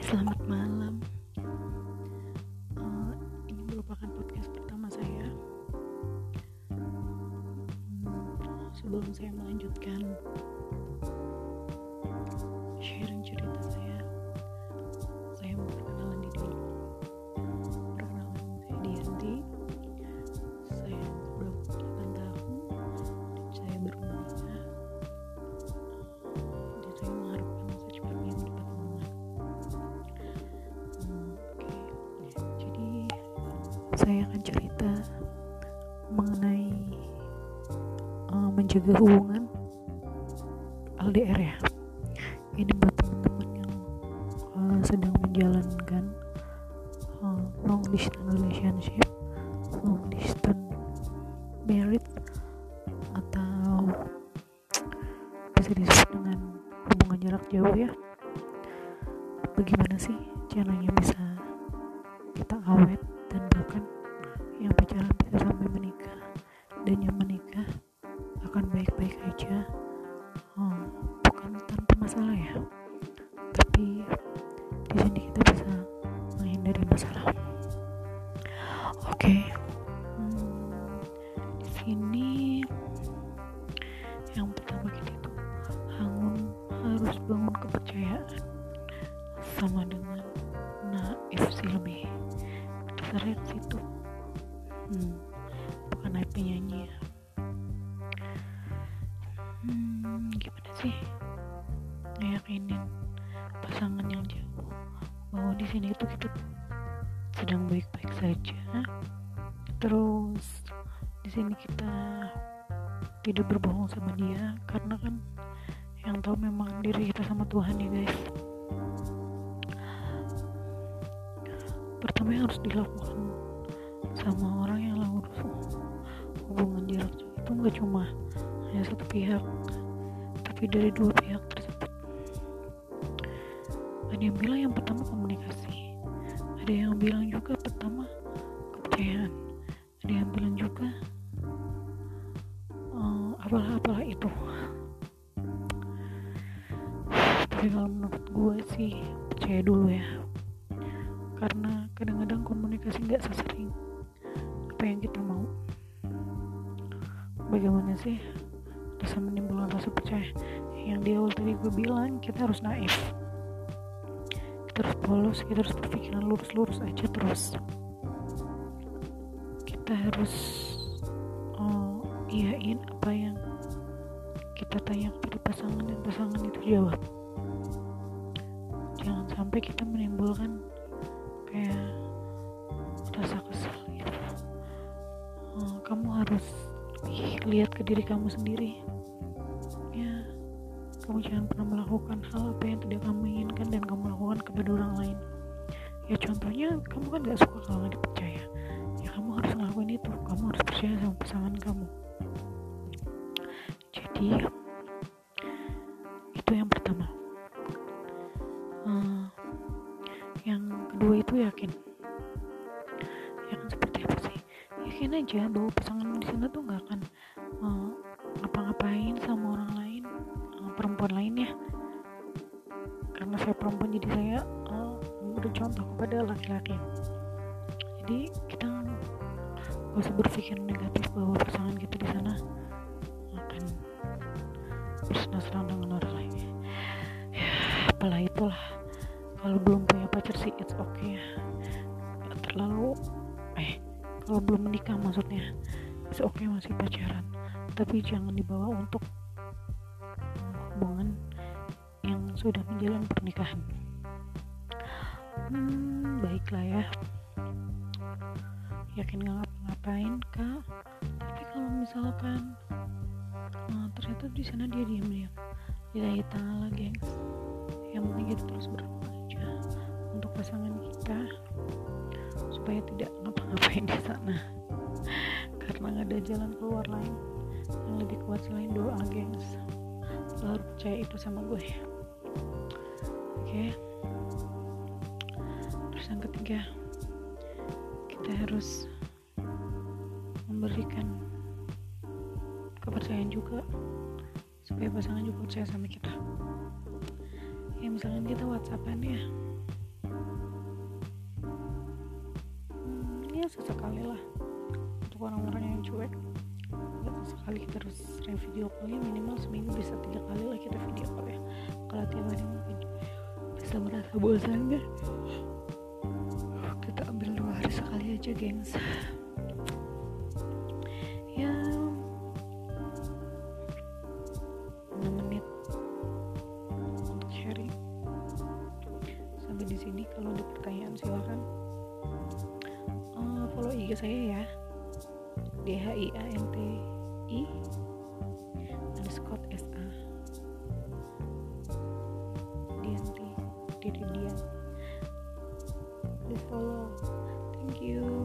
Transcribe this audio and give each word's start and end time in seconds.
selamat 0.00 0.40
malam. 0.48 0.96
Uh, 2.72 3.12
ini 3.52 3.60
merupakan 3.68 4.08
podcast 4.08 4.48
pertama 4.48 4.88
saya. 4.88 5.28
Hmm, 6.72 8.64
sebelum 8.72 9.04
saya 9.12 9.28
melanjutkan 9.36 10.00
sharing 12.80 13.19
saya 33.98 34.22
akan 34.30 34.40
cerita 34.46 34.90
mengenai 36.14 36.70
uh, 38.30 38.50
menjaga 38.54 38.92
hubungan 38.98 39.50
LDR 41.02 41.38
ya. 41.38 41.56
Ini 42.54 42.70
buat 42.76 42.94
teman-teman 42.98 43.48
yang 43.62 43.72
uh, 44.54 44.78
sedang 44.86 45.14
menjalankan 45.22 46.04
uh, 47.24 47.42
long 47.66 47.82
distance 47.90 48.26
relationship 48.30 49.08
long 49.80 50.02
distance 50.10 50.66
married 51.64 52.02
atau 53.14 53.86
bisa 55.56 55.70
disebut 55.72 56.08
dengan 56.10 56.38
hubungan 56.90 57.18
jarak 57.22 57.44
jauh 57.48 57.74
ya. 57.74 57.90
Bagaimana 59.54 59.96
sih 59.98 60.16
caranya 60.50 60.90
bisa 60.98 61.20
kita 62.34 62.56
awet 62.66 63.19
dan 63.30 63.42
bahkan 63.54 63.82
yang 64.58 64.74
pacaran 64.74 65.14
bisa 65.22 65.38
sampai 65.38 65.68
menikah 65.70 66.18
dan 66.82 66.98
yang 66.98 67.16
menikah 67.22 67.68
akan 68.42 68.66
baik-baik 68.74 69.14
aja. 69.22 69.62
Oh, 70.58 70.82
bukan 71.22 71.54
tanpa 71.70 71.94
masalah 72.02 72.34
ya. 72.34 72.58
Tapi 73.54 74.02
di 74.90 74.96
sini 74.98 75.20
kita 75.30 75.40
bisa 75.54 75.70
menghindari 76.42 76.82
masalah. 76.90 77.30
Oke. 79.06 79.46
Hmm, 80.18 80.98
di 81.62 81.70
sini 81.78 82.30
yang 84.34 84.50
pertama 84.58 84.90
kita 84.90 85.10
itu 85.14 85.30
bangun 85.86 86.38
harus 86.82 87.16
bangun 87.30 87.54
kepercayaan 87.62 88.26
sama 89.54 89.86
dengan 89.86 90.09
dasarnya 93.10 93.34
ke 93.42 93.46
situ 93.58 93.78
hmm, 94.86 95.18
bukan 95.90 96.10
naif 96.14 96.30
penyanyi 96.30 96.86
ya. 96.86 96.94
Hmm, 99.66 100.30
gimana 100.38 100.70
sih? 100.78 100.94
Ngeyakinin 102.22 102.78
pasangan 103.66 104.06
yang 104.06 104.22
jauh 104.30 104.70
bahwa 105.34 105.58
di 105.58 105.66
sini 105.66 105.90
itu 105.90 106.06
kita 106.06 106.30
sedang 107.34 107.66
baik-baik 107.66 108.14
saja. 108.14 108.62
Terus 109.82 110.70
di 111.26 111.34
sini 111.34 111.58
kita 111.58 111.90
tidak 113.26 113.50
berbohong 113.50 113.90
sama 113.90 114.14
dia 114.14 114.54
karena 114.70 114.94
kan 115.02 115.18
yang 116.06 116.22
tahu 116.22 116.38
memang 116.38 116.78
diri 116.78 117.10
kita 117.10 117.26
sama 117.26 117.42
Tuhan 117.50 117.74
ya 117.74 117.90
guys 117.90 118.49
pertama 122.00 122.32
yang 122.32 122.44
harus 122.48 122.60
dilakukan 122.64 123.20
sama 124.16 124.64
orang 124.64 124.80
yang 124.80 124.96
langsung 124.98 125.52
hubungan 126.48 126.84
jarak 126.88 127.12
jauh 127.20 127.36
itu 127.36 127.50
nggak 127.54 127.74
cuma 127.76 128.02
hanya 128.72 128.82
satu 128.88 129.04
pihak 129.12 129.42
tapi 130.44 130.64
dari 130.68 130.90
dua 130.92 131.12
pihak 131.20 131.42
tersebut. 131.52 131.90
Ada 134.10 134.22
yang 134.26 134.36
bilang 134.36 134.58
yang 134.68 134.74
pertama 134.74 135.02
komunikasi 135.06 135.96
ada 136.60 136.72
yang 136.72 136.94
bilang 136.96 137.28
juga 137.28 137.52
pertama 137.60 138.04
kepercayaan 138.76 139.32
ada 140.04 140.12
yang 140.12 140.28
bilang 140.32 140.54
juga 140.56 140.88
uh, 142.96 143.30
apalah-apalah 143.44 144.04
itu. 144.04 144.30
Tapi 147.50 147.66
kalau 147.76 147.88
menurut 147.92 148.24
gue 148.32 148.56
sih 148.72 148.92
percaya 149.32 149.60
dulu 149.60 149.86
ya 149.92 150.06
karena 151.40 151.88
kadang-kadang 151.96 152.44
komunikasi 152.44 153.00
nggak 153.08 153.24
sesering 153.24 153.72
apa 154.76 154.82
yang 154.84 155.00
kita 155.00 155.20
mau. 155.24 155.44
Bagaimana 157.48 157.96
sih 157.96 158.20
bisa 159.00 159.16
menimbulkan 159.16 159.72
rasa 159.72 159.88
percaya? 159.88 160.28
Yang 160.76 161.00
di 161.00 161.10
awal 161.16 161.32
tadi 161.32 161.52
gue 161.56 161.72
bilang 161.72 162.20
kita 162.20 162.44
harus 162.44 162.60
naif. 162.60 162.92
Kita 164.68 164.84
harus 164.84 164.96
polos 165.00 165.38
kita 165.48 165.64
harus 165.64 165.74
berpikiran 165.80 166.22
lurus-lurus 166.28 166.78
aja 166.84 167.08
terus. 167.08 167.56
Kita 169.64 169.96
harus 169.96 170.34
oh, 171.56 172.04
iyain 172.28 172.84
apa 172.84 173.10
yang 173.16 173.36
kita 174.60 174.76
tanya 174.84 175.08
kepada 175.16 175.36
pasangan 175.40 175.84
dan 175.88 175.98
pasangan 176.04 176.40
itu 176.44 176.60
jawab. 176.68 177.00
Jangan 179.00 179.24
sampai 179.32 179.60
kita 179.64 179.88
menimbulkan 179.88 180.60
lihat 187.50 187.70
ke 187.74 187.82
diri 187.82 188.06
kamu 188.06 188.30
sendiri. 188.30 188.78
Ya 189.90 190.24
kamu 191.04 191.18
jangan 191.26 191.44
pernah 191.50 191.66
melakukan 191.66 192.18
hal 192.30 192.54
apa 192.54 192.64
yang 192.64 192.78
tidak 192.86 193.00
kamu 193.02 193.22
inginkan 193.26 193.66
dan 193.74 193.82
kamu 193.82 194.02
lakukan 194.14 194.38
kepada 194.46 194.68
orang 194.78 194.92
lain. 195.02 195.18
Ya 196.06 196.16
contohnya 196.18 196.68
kamu 196.90 197.06
kan 197.10 197.20
gak 197.26 197.38
suka 197.42 197.58
kalau 197.66 197.78
nggak 197.82 197.92
dipercaya. 197.98 198.44
Ya 199.02 199.08
kamu 199.14 199.28
harus 199.42 199.52
ngelakuin 199.58 199.90
itu. 199.98 200.10
Kamu 200.10 200.42
harus 200.50 200.62
percaya 200.62 200.94
sama 201.02 201.14
pasangan 201.18 201.54
kamu. 201.58 201.86
Jadi 203.90 204.26
yakin 215.00 215.16
aja 215.16 215.48
bahwa 215.48 215.72
pasangan 215.72 216.12
di 216.20 216.28
sana 216.28 216.44
tuh 216.52 216.60
nggak 216.60 216.80
akan 216.84 217.00
uh, 217.64 217.88
ngapa-ngapain 218.44 219.16
sama 219.24 219.56
orang 219.56 219.72
lain 219.80 220.02
uh, 220.60 220.76
perempuan 220.76 221.12
lainnya 221.16 221.48
karena 223.16 223.32
saya 223.40 223.56
perempuan 223.56 223.96
jadi 223.96 224.08
saya 224.12 224.38
uh, 224.68 225.00
bercontoh 225.40 225.88
kepada 225.96 226.20
laki-laki. 226.20 226.76
Jadi 228.04 228.28
kita 228.52 228.68
gak 228.68 230.04
usah 230.04 230.12
berpikir 230.20 230.60
negatif 230.60 231.08
bahwa 231.16 231.32
pasangan 231.48 231.80
kita 231.80 231.96
di 231.96 232.08
sana 232.12 232.36
akan 233.40 233.62
bersenang-senang 235.08 235.64
dengan 235.64 235.96
orang 235.96 236.12
lain. 236.12 236.32
Ya 237.32 237.48
apalah 237.88 238.20
itulah. 238.20 238.60
Kalau 239.40 239.56
belum 239.64 239.80
punya 239.88 240.12
pacar 240.12 240.36
sih 240.36 240.52
it's 240.60 240.76
okay. 240.76 241.16
Terlalu 242.52 242.92
kalau 244.26 244.40
belum 244.42 244.70
menikah 244.70 244.96
maksudnya 245.00 245.54
it's 246.10 246.18
okay 246.18 246.50
masih 246.50 246.74
pacaran. 246.74 247.22
Tapi 247.78 248.02
jangan 248.02 248.34
dibawa 248.34 248.74
untuk 248.74 249.00
hubungan 250.74 251.14
yang 252.02 252.20
sudah 252.34 252.60
menjalin 252.66 253.06
pernikahan. 253.06 253.60
Hmm, 255.48 256.18
baiklah 256.20 256.64
ya. 256.66 256.84
Yakin 258.98 259.22
gak 259.22 259.34
ngapa-ngapain 259.38 260.14
kak? 260.34 260.60
Tapi 261.22 261.42
kalau 261.54 261.70
misalkan 261.78 262.40
nah, 263.70 263.86
ternyata 263.94 264.26
di 264.34 264.42
sana 264.42 264.66
dia 264.66 264.82
diam-diam. 264.82 265.32
Lillahi 265.94 266.22
ta'ala 266.30 266.68
gengs 266.74 267.10
yang 267.90 268.06
penting 268.06 268.38
terus 268.46 268.70
berdoa 268.70 269.10
aja 269.10 269.46
untuk 270.14 270.30
pasangan 270.38 270.74
kita 270.78 271.20
supaya 272.70 272.86
tidak 272.94 273.10
ngapa-ngapain 273.26 273.82
di 273.82 273.98
sana. 274.06 274.36
Karena 275.58 275.86
nggak 275.90 276.06
ada 276.06 276.18
jalan 276.22 276.50
keluar 276.54 276.86
lain. 276.86 277.14
Yang 277.66 277.96
lebih 278.06 278.18
kuat 278.22 278.40
selain 278.46 278.70
doa 278.70 278.94
gengs. 279.10 279.58
Harus 280.38 280.62
percaya 280.78 281.02
itu 281.02 281.16
sama 281.18 281.42
gue. 281.50 281.66
Oke. 283.42 283.74
Terus 285.90 286.06
yang 286.14 286.22
ketiga 286.30 286.62
kita 288.06 288.30
harus 288.38 288.86
memberikan 290.46 291.10
kepercayaan 292.86 293.34
juga. 293.34 293.66
Supaya 294.62 294.94
pasangan 294.94 295.26
juga 295.26 295.42
percaya 295.42 295.66
sama 295.66 295.90
kita. 295.90 296.14
Ya 297.82 297.90
misalkan 297.90 298.30
kita 298.30 298.46
whatsappan 298.46 299.02
ya 299.02 299.18
sesekali 303.50 304.06
lah. 304.06 304.20
Untuk 305.02 305.20
orang-orang 305.26 305.62
yang 305.66 305.80
cuek 305.82 306.12
nggak 306.70 307.26
sekali 307.26 307.66
kita 307.66 307.76
harus 307.82 307.98
video 308.46 308.70
call 308.78 308.94
minimal 308.94 309.34
seminggu 309.34 309.74
bisa 309.74 309.98
tiga 310.06 310.22
kali 310.30 310.44
lah 310.46 310.58
kita 310.60 310.78
video 310.86 311.06
call 311.10 311.26
ya 311.26 311.40
kalau 311.90 312.04
tiap 312.06 312.26
hari 312.30 312.44
mungkin 312.46 312.78
bisa 313.58 313.76
merasa 313.82 314.14
bosan 314.14 314.60
kan 314.70 314.84
kita 316.86 317.02
ambil 317.10 317.30
dua 317.34 317.52
hari 317.58 317.72
sekali 317.74 318.06
aja 318.18 318.32
gengs. 318.34 318.70
Ya 321.34 321.54
6 325.00 325.06
menit 325.06 325.44
untuk 327.08 327.30
sharing. 327.32 327.72
Sampai 329.40 329.64
di 329.64 329.76
sini 329.78 330.02
kalau 330.12 330.34
ada 330.34 330.44
pertanyaan 330.54 330.94
silahkan 330.98 331.40
uh, 333.20 333.46
follow 333.54 333.72
IG 333.72 333.92
saya 333.96 334.18
ya. 334.36 334.42
D 335.64 335.76
H 335.76 335.86
I 335.92 336.08
A 336.16 336.24
N 336.24 336.44
T 336.52 336.56
I 337.28 337.40
underscore 338.96 339.40
S 339.52 339.64
A. 339.76 339.84
Dianti 342.80 343.28
Didi 343.80 344.02
Dian. 344.12 344.36
Please 346.24 346.44
follow. 346.48 346.88
Thank 347.60 347.80
you 347.84 348.19